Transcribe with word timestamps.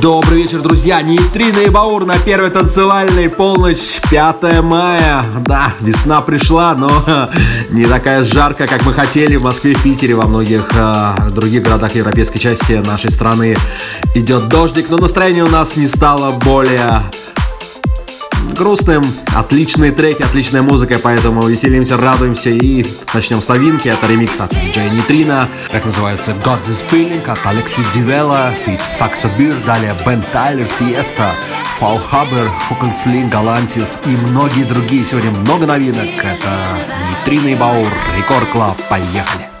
Добрый 0.00 0.42
вечер, 0.42 0.60
друзья! 0.60 1.00
Нейтрино 1.00 1.60
и 1.60 1.70
Баур 1.70 2.04
на 2.04 2.18
первой 2.18 2.50
танцевальной 2.50 3.30
полночь 3.30 3.98
5 4.10 4.62
мая. 4.62 5.24
Да, 5.46 5.72
весна 5.80 6.20
пришла, 6.20 6.74
но 6.74 6.90
не 7.70 7.86
такая 7.86 8.22
жаркая, 8.22 8.68
как 8.68 8.84
мы 8.84 8.92
хотели 8.92 9.36
в 9.36 9.42
Москве, 9.42 9.74
в 9.74 9.82
Питере, 9.82 10.14
во 10.14 10.26
многих 10.26 10.68
э, 10.74 11.30
других 11.30 11.62
городах 11.62 11.94
европейской 11.94 12.38
части 12.38 12.72
нашей 12.72 13.10
страны 13.10 13.56
идет 14.14 14.48
дождик, 14.48 14.90
но 14.90 14.98
настроение 14.98 15.44
у 15.44 15.50
нас 15.50 15.76
не 15.76 15.88
стало 15.88 16.32
более 16.40 17.02
грустным. 18.56 19.04
Отличные 19.34 19.92
треки, 19.92 20.22
отличная 20.22 20.62
музыка, 20.62 20.98
поэтому 21.02 21.46
веселимся, 21.46 21.96
радуемся 21.96 22.50
и 22.50 22.86
начнем 23.14 23.40
с 23.40 23.48
новинки. 23.48 23.88
Это 23.88 24.06
ремикс 24.06 24.40
от 24.40 24.52
Джей 24.52 24.90
Нитрина. 24.90 25.48
Как 25.70 25.84
называется 25.84 26.32
God 26.44 26.60
is 26.66 26.84
Feeling 26.90 27.24
от 27.28 27.44
Алекси 27.46 27.82
Дивела, 27.94 28.52
фит 28.64 28.80
Саксо 28.96 29.28
Бир, 29.38 29.56
далее 29.66 29.96
Бен 30.04 30.22
Тайлер, 30.32 30.66
Тиеста, 30.78 31.32
Фал 31.78 31.98
Хабер, 31.98 32.50
Фукенслин, 32.68 33.28
Галантис 33.28 34.00
и 34.06 34.10
многие 34.10 34.64
другие. 34.64 35.04
Сегодня 35.04 35.30
много 35.30 35.66
новинок. 35.66 36.08
Это 36.18 36.78
Нитрина 37.10 37.48
и 37.48 37.54
Баур, 37.54 37.92
Рекорд 38.16 38.48
Клаб. 38.48 38.76
Поехали! 38.88 39.55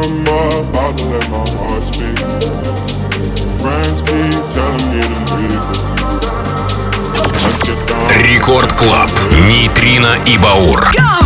number, 0.00 0.68
about 0.68 0.96
to 0.96 1.04
let 1.04 1.30
my 1.30 1.44
heart 1.50 1.84
speak. 1.84 2.18
Friends 3.60 4.00
keep 4.02 4.40
telling 4.48 4.86
me 4.92 5.02
to 5.02 5.20
leave. 5.36 5.90
Рекорд 8.22 8.72
Клаб, 8.74 9.10
Нейтрино 9.48 10.16
и 10.26 10.38
Баур. 10.38 10.90
Go! 10.94 11.19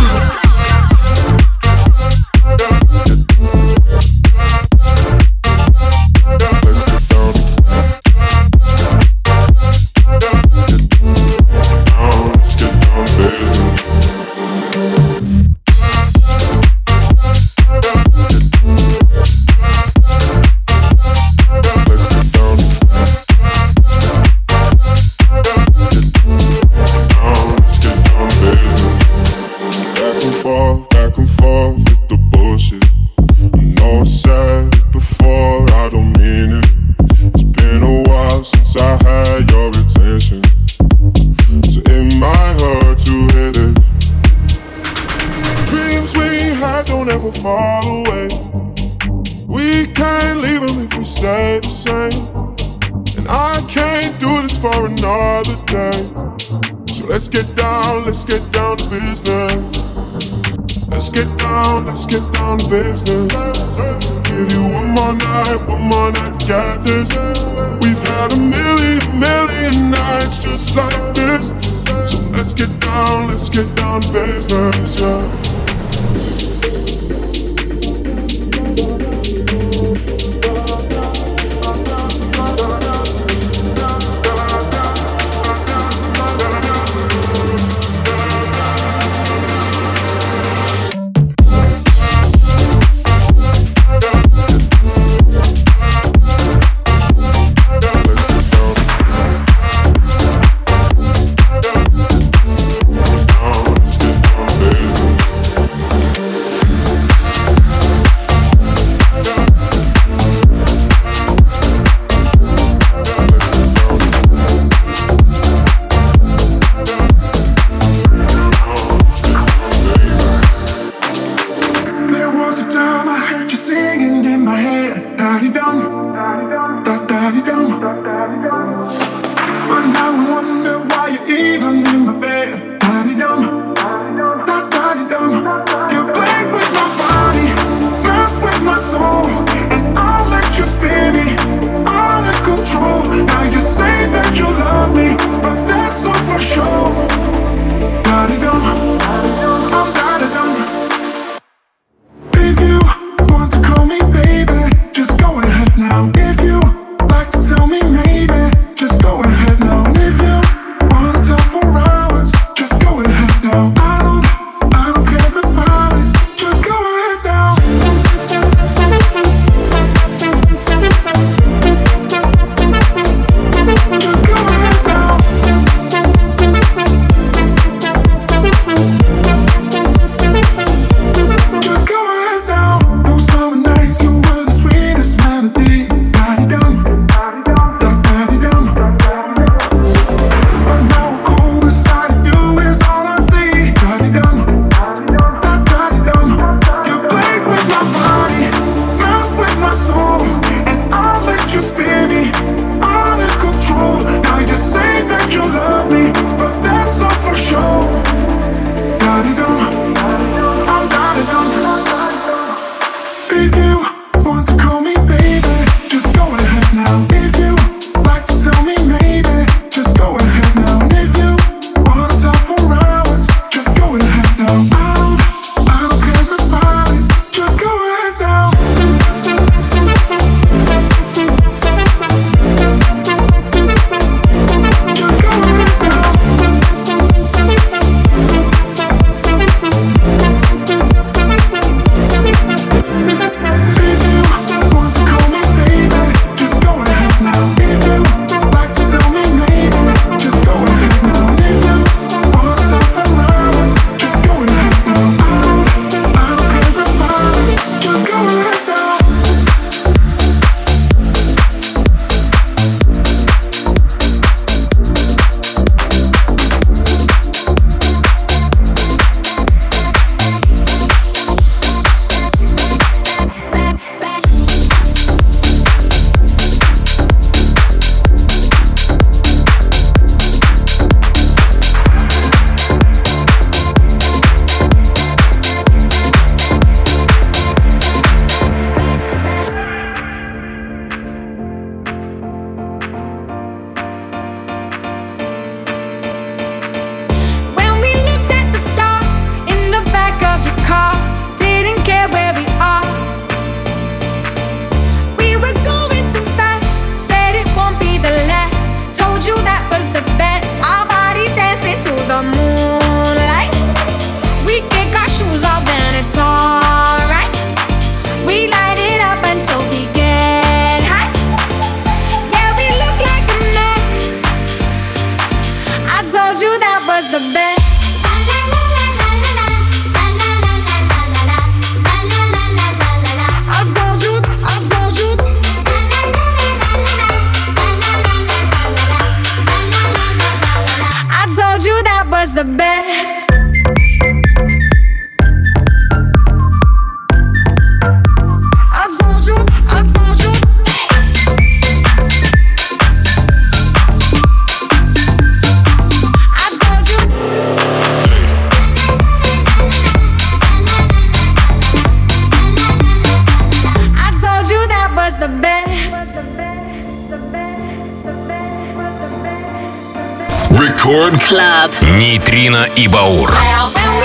Club. 371.35 371.83
Нейтрино 371.97 372.65
и 372.77 372.87
Баур. 372.87 373.29
but 373.29 374.04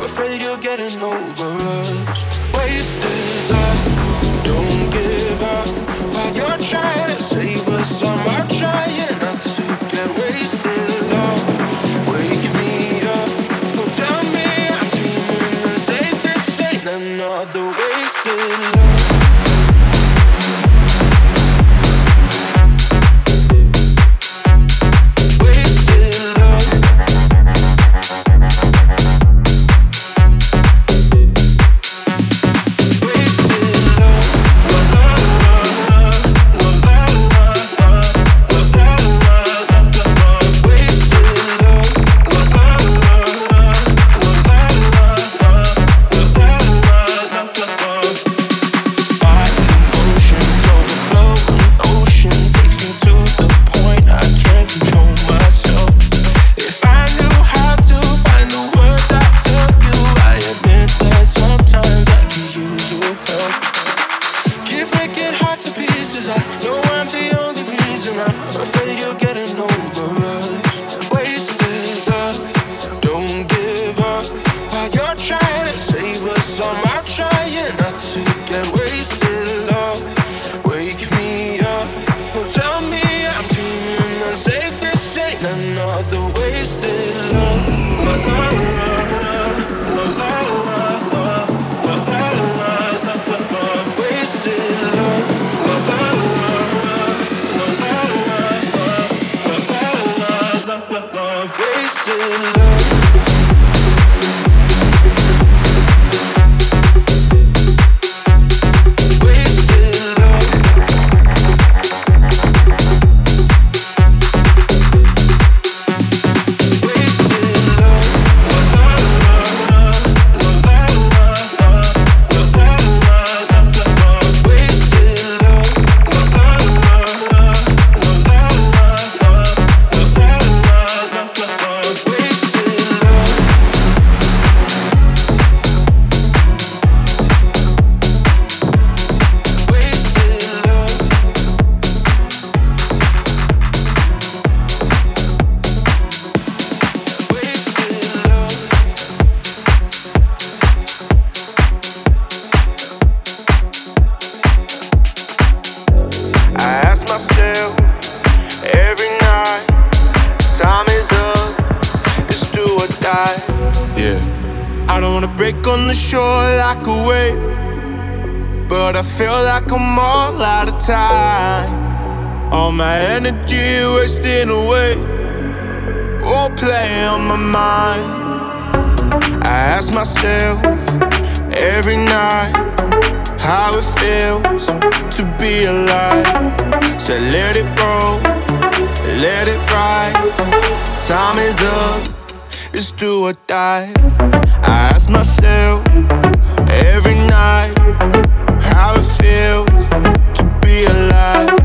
break 165.51 165.67
on 165.67 165.87
the 165.87 165.95
shore 165.95 166.43
like 166.57 166.85
a 166.87 167.07
wave. 167.07 168.69
But 168.69 168.95
I 168.95 169.01
feel 169.01 169.31
like 169.31 169.71
I'm 169.71 169.99
all 169.99 170.41
out 170.41 170.69
of 170.69 170.79
time. 170.79 172.53
All 172.53 172.71
my 172.71 172.97
energy 172.99 173.83
wasting 173.95 174.49
away. 174.49 174.95
All 176.23 176.49
play 176.51 177.05
on 177.05 177.27
my 177.27 177.37
mind. 177.37 178.05
I 179.43 179.57
ask 179.75 179.93
myself 179.93 180.57
every 181.53 181.97
night 181.97 182.53
how 183.39 183.71
it 183.73 183.87
feels 183.99 184.65
to 185.17 185.23
be 185.39 185.65
alive. 185.65 186.27
So 187.01 187.17
let 187.17 187.55
it 187.57 187.67
roll, 187.79 188.19
let 189.19 189.47
it 189.47 189.59
ride. 189.71 190.15
Time 191.07 191.39
is 191.39 191.59
up, 191.61 192.07
it's 192.73 192.91
do 192.91 193.25
or 193.25 193.33
die. 193.47 194.10
I 194.63 194.91
ask 194.93 195.09
myself 195.09 195.87
every 196.69 197.15
night 197.15 197.73
how 198.61 198.95
it 198.97 199.05
feels 199.19 199.87
to 200.37 200.59
be 200.61 200.85
alive. 200.85 201.60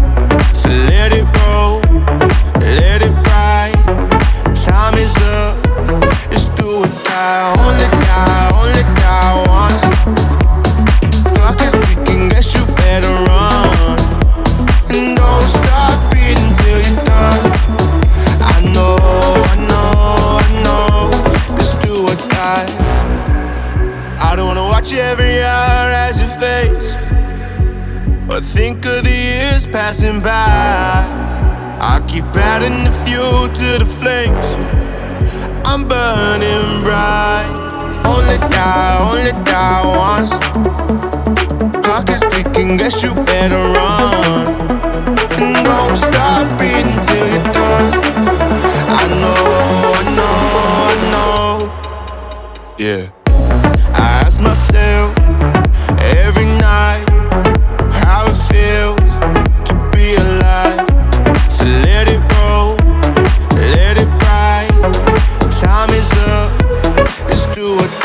passing 29.87 30.21
by. 30.21 31.07
I 31.81 32.05
keep 32.09 32.25
adding 32.35 32.79
the 32.87 32.95
fuel 33.05 33.47
to 33.47 33.79
the 33.79 33.87
flames. 33.87 34.47
I'm 35.65 35.87
burning 35.87 36.83
bright. 36.83 37.47
Only 38.05 38.39
die, 38.51 38.97
only 39.07 39.31
die 39.45 39.85
once. 40.09 40.33
Clock 41.85 42.09
is 42.11 42.23
ticking, 42.33 42.77
guess 42.77 43.01
you 43.05 43.15
better 43.15 43.63
run. 43.79 44.49
And 45.41 45.55
don't 45.65 45.97
stop 45.97 46.47
beating 46.59 46.99
till 47.07 47.29
you're 47.33 47.53
done. 47.53 48.16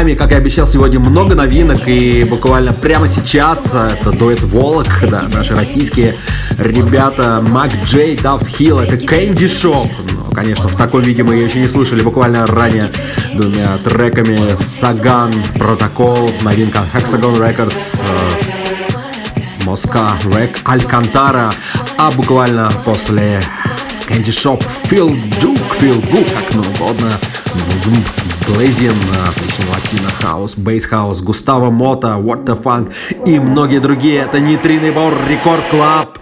Вами, 0.00 0.14
как 0.14 0.32
и 0.32 0.34
обещал 0.34 0.66
сегодня, 0.66 0.98
много 0.98 1.34
новинок. 1.34 1.86
И 1.86 2.24
буквально 2.24 2.72
прямо 2.72 3.06
сейчас 3.06 3.74
это 3.74 4.12
дуэт 4.12 4.40
Волок, 4.40 4.86
да, 5.10 5.28
наши 5.30 5.54
российские 5.54 6.16
ребята 6.56 7.42
Мак 7.46 7.70
Джей, 7.84 8.16
Дав 8.16 8.42
Хилл, 8.48 8.78
это 8.78 8.96
Кэнди 8.96 9.46
Шоп. 9.46 9.88
Ну, 10.10 10.32
конечно, 10.32 10.68
в 10.68 10.74
таком 10.74 11.02
виде 11.02 11.22
мы 11.22 11.34
ее 11.34 11.44
еще 11.44 11.60
не 11.60 11.68
слышали 11.68 12.00
буквально 12.00 12.46
ранее 12.46 12.90
двумя 13.34 13.76
треками 13.84 14.54
Саган, 14.54 15.34
Протокол, 15.58 16.30
новинка 16.40 16.78
Hexagon 16.94 17.36
Records, 17.36 18.00
э, 18.00 19.64
Моска, 19.66 20.12
Рек, 20.34 20.60
Алькантара, 20.64 21.52
а 21.98 22.10
буквально 22.10 22.72
после 22.86 23.42
Candy 24.08 24.32
Shop, 24.32 24.64
Phil 24.84 25.10
Duke, 25.42 25.60
Phil 25.78 26.00
Good, 26.10 26.32
как 26.32 26.54
ну 26.54 26.62
угодно, 26.62 27.12
Блейзин, 28.54 28.94
отличный 29.28 29.66
латино 29.68 30.08
хаус, 30.20 30.56
бейс 30.56 30.86
хаус, 30.86 31.22
Густаво 31.22 31.70
Мота, 31.70 32.16
What 32.18 32.44
the 32.44 32.60
Funk 32.60 32.92
и 33.26 33.38
многие 33.38 33.78
другие. 33.78 34.22
Это 34.22 34.40
Нейтринный 34.40 34.90
Баур 34.90 35.14
Рекорд. 35.28 35.62
Клаб. 35.70 36.19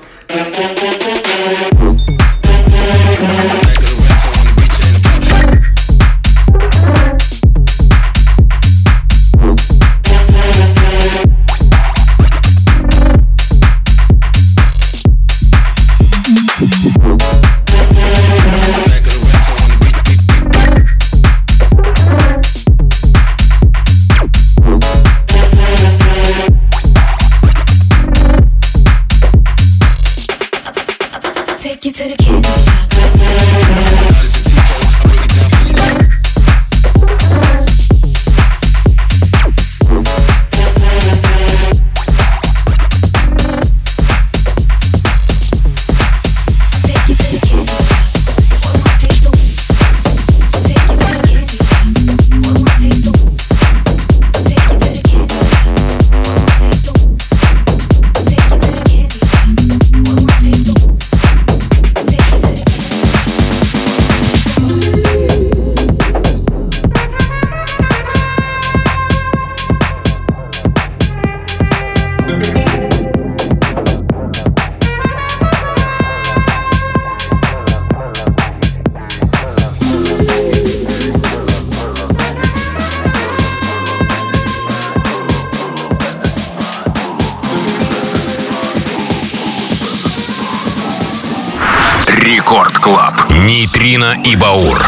и 94.29 94.37
Баур. 94.37 94.88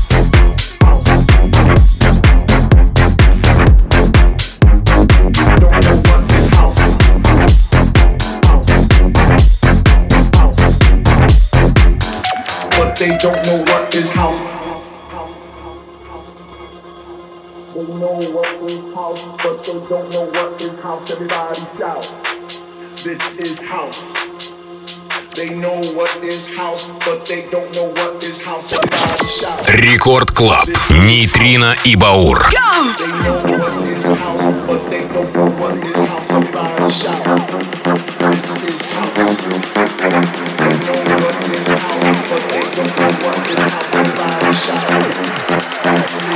They 13.01 13.17
don't 13.17 13.43
know 13.47 13.57
what 13.63 13.95
is 13.95 14.13
house. 14.13 14.45
They 17.73 17.81
know 17.81 18.13
what 18.29 18.69
is 18.69 18.93
house, 18.93 19.39
but 19.41 19.65
they 19.65 19.79
don't 19.89 20.11
know 20.11 20.25
what 20.25 20.61
is 20.61 20.79
house. 20.83 21.09
Everybody 21.09 21.61
shout. 21.79 22.05
This 23.03 23.19
is 23.39 23.57
house. 23.57 23.97
They 25.35 25.49
know 25.49 25.81
what 25.95 26.23
is 26.23 26.45
house, 26.55 26.85
but 27.03 27.25
they 27.25 27.49
don't 27.49 27.73
know 27.73 27.89
what 27.89 28.23
is 28.23 28.45
house. 28.45 28.71
Everybody 28.71 29.25
shout. 29.25 29.67
Рекорд 29.67 30.31
Клаб. 30.31 30.67
Нейтрино 30.91 31.73
и 31.83 31.95
Баур. 31.95 32.51
They 32.51 33.07
know 33.17 33.41
what 33.57 33.87
is 33.87 34.05
house, 34.05 34.45
but 34.67 34.91
they 34.91 35.07
don't 35.07 35.33
know 35.33 35.49
what 35.57 35.73
is 35.73 36.05
This 38.29 38.45
is 38.61 38.93
house. 38.93 39.37
They 40.61 40.73
know 40.85 41.01
what 41.25 41.49
is 41.49 41.67
house. 41.67 41.80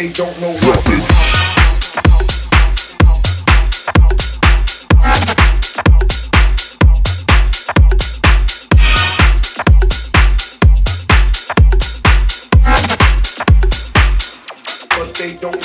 they 0.00 0.08
don't 0.12 0.40
know 0.40 0.50
what 0.50 0.82
this 0.86 1.06
But 14.96 15.14
they 15.18 15.36
don't 15.36 15.59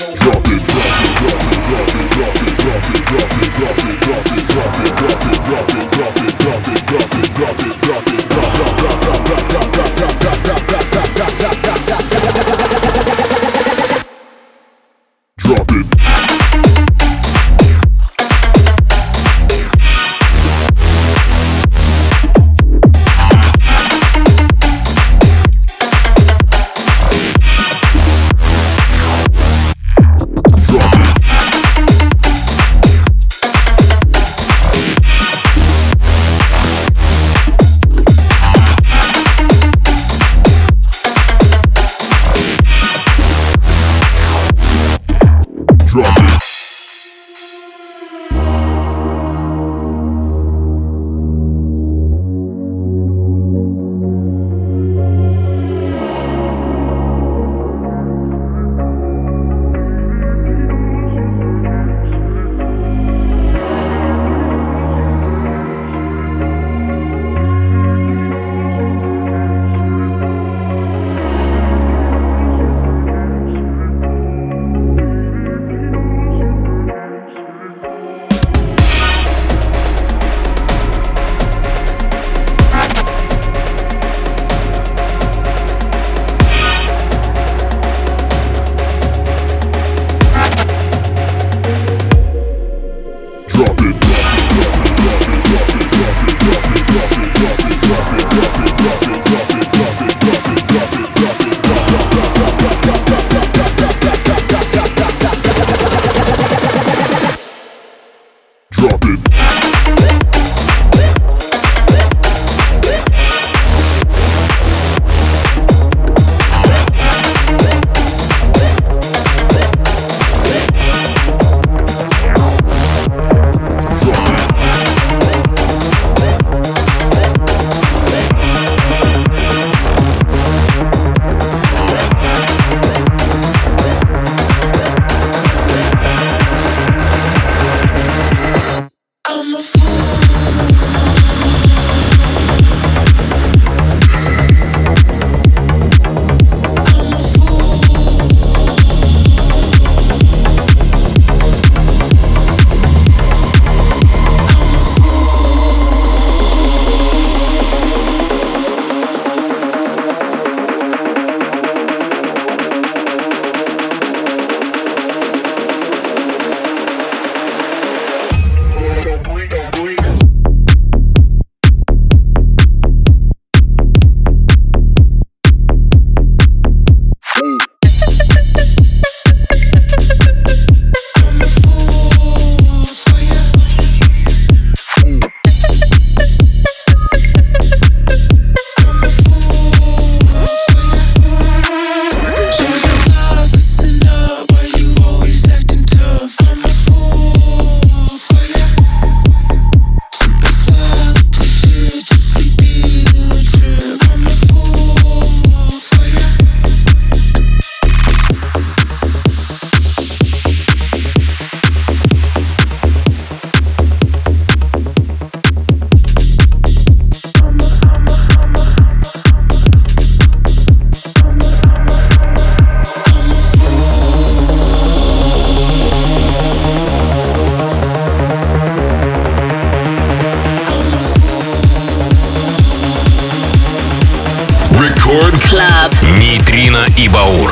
и 236.97 237.09
Баул. 237.09 237.44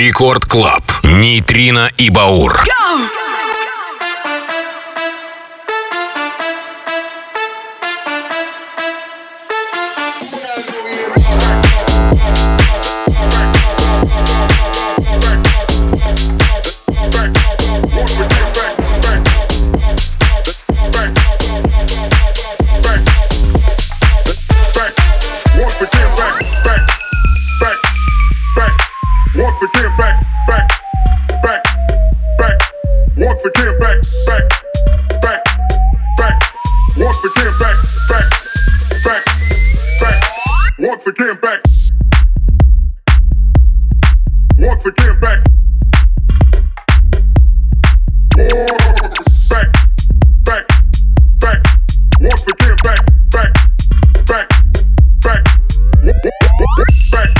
Рекорд 0.00 0.46
Клаб. 0.46 0.82
Нейтрино 1.02 1.90
и 1.98 2.08
Баур. 2.08 2.64
Go! 2.64 2.79
Back. 56.02 57.39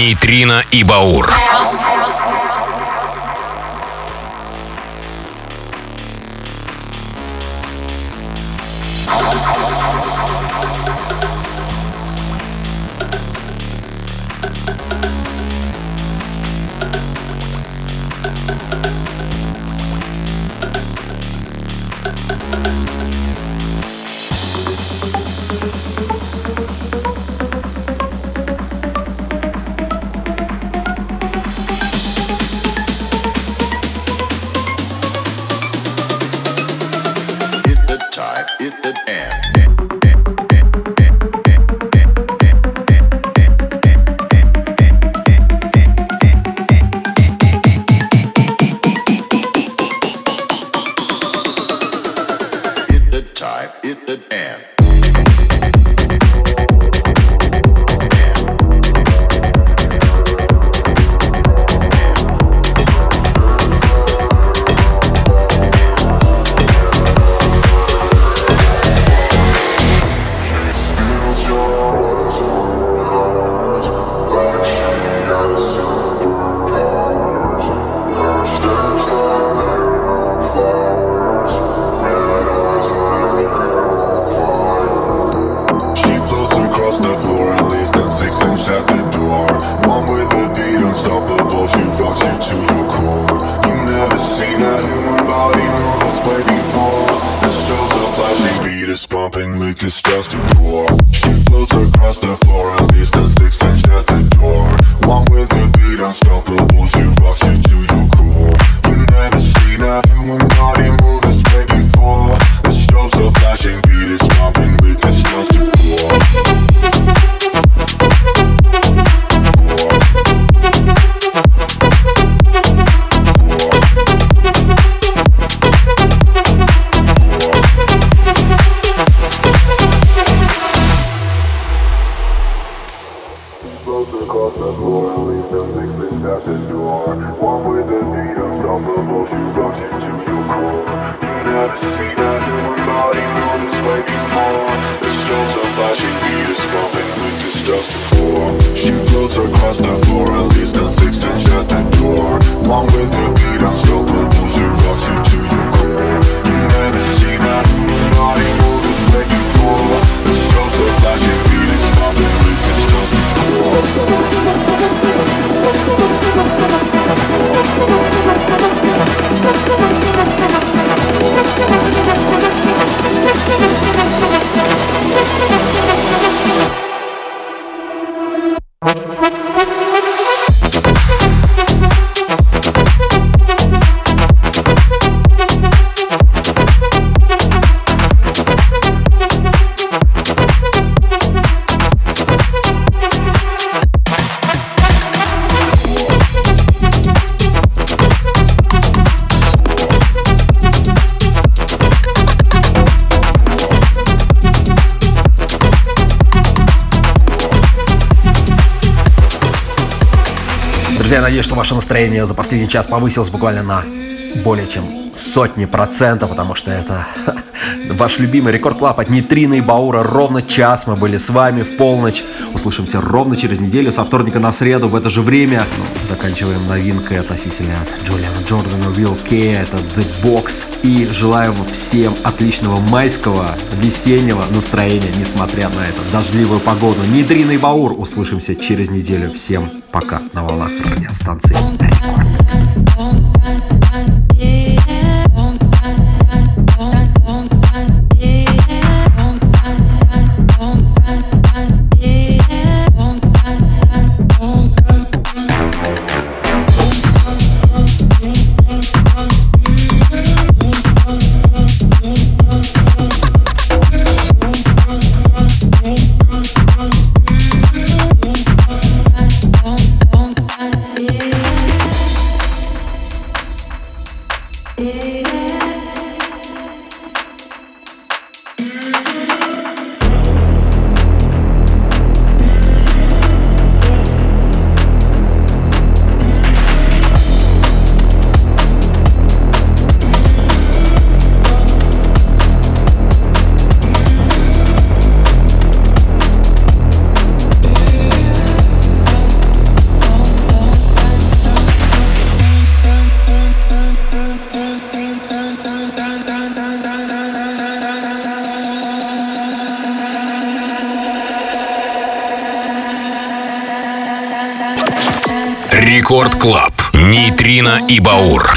Нейтрино 0.00 0.64
и 0.70 0.82
Баур. 0.82 1.28
House. 1.28 1.99
Настроение 211.90 212.24
за 212.24 212.34
последний 212.34 212.68
час 212.68 212.86
повысилось 212.86 213.30
буквально 213.30 213.64
на 213.64 213.82
более 214.44 214.68
чем 214.68 214.84
сотни 215.12 215.64
процентов, 215.64 216.30
потому 216.30 216.54
что 216.54 216.70
это 216.70 217.08
ваш 217.90 218.20
любимый 218.20 218.52
Record 218.52 218.78
Club 218.78 219.00
от 219.00 219.10
Нейтрино 219.10 219.54
и 219.54 219.60
Баура. 219.60 220.04
Ровно 220.04 220.40
час 220.40 220.86
мы 220.86 220.94
были 220.94 221.18
с 221.18 221.30
вами 221.30 221.62
в 221.62 221.76
полночь. 221.76 222.22
Услышимся 222.54 223.00
ровно 223.00 223.34
через 223.34 223.58
неделю, 223.58 223.90
со 223.90 224.04
вторника 224.04 224.38
на 224.38 224.52
среду 224.52 224.88
в 224.88 224.94
это 224.94 225.10
же 225.10 225.20
время. 225.20 225.64
Ну, 225.78 225.84
заканчиваем 226.08 226.64
новинкой 226.68 227.18
относительно 227.18 227.74
Джулиана 228.04 228.38
Джордана, 228.48 228.94
Will 228.94 229.18
K, 229.28 229.54
это 229.54 229.78
The 229.96 230.06
Box. 230.22 230.66
И 230.84 231.08
желаю 231.12 231.52
всем 231.72 232.14
отличного 232.22 232.78
майского, 232.78 233.48
весеннего 233.82 234.44
настроения, 234.54 235.10
несмотря 235.18 235.68
на 235.70 235.80
эту 235.88 236.02
дождливую 236.12 236.60
погоду. 236.60 237.00
Нейтрино 237.12 237.50
и 237.50 237.58
Баур. 237.58 237.98
Услышимся 237.98 238.54
через 238.54 238.90
неделю. 238.90 239.32
Всем 239.32 239.68
пока 239.92 240.20
на 240.32 240.42
волнах 240.44 240.70
радиостанции 240.84 241.56
Рекорд. 241.78 242.59
Рекорд 316.20 316.42
Клаб. 316.42 316.72
Нейтрино 316.92 317.80
и 317.88 317.98
Баур. 317.98 318.52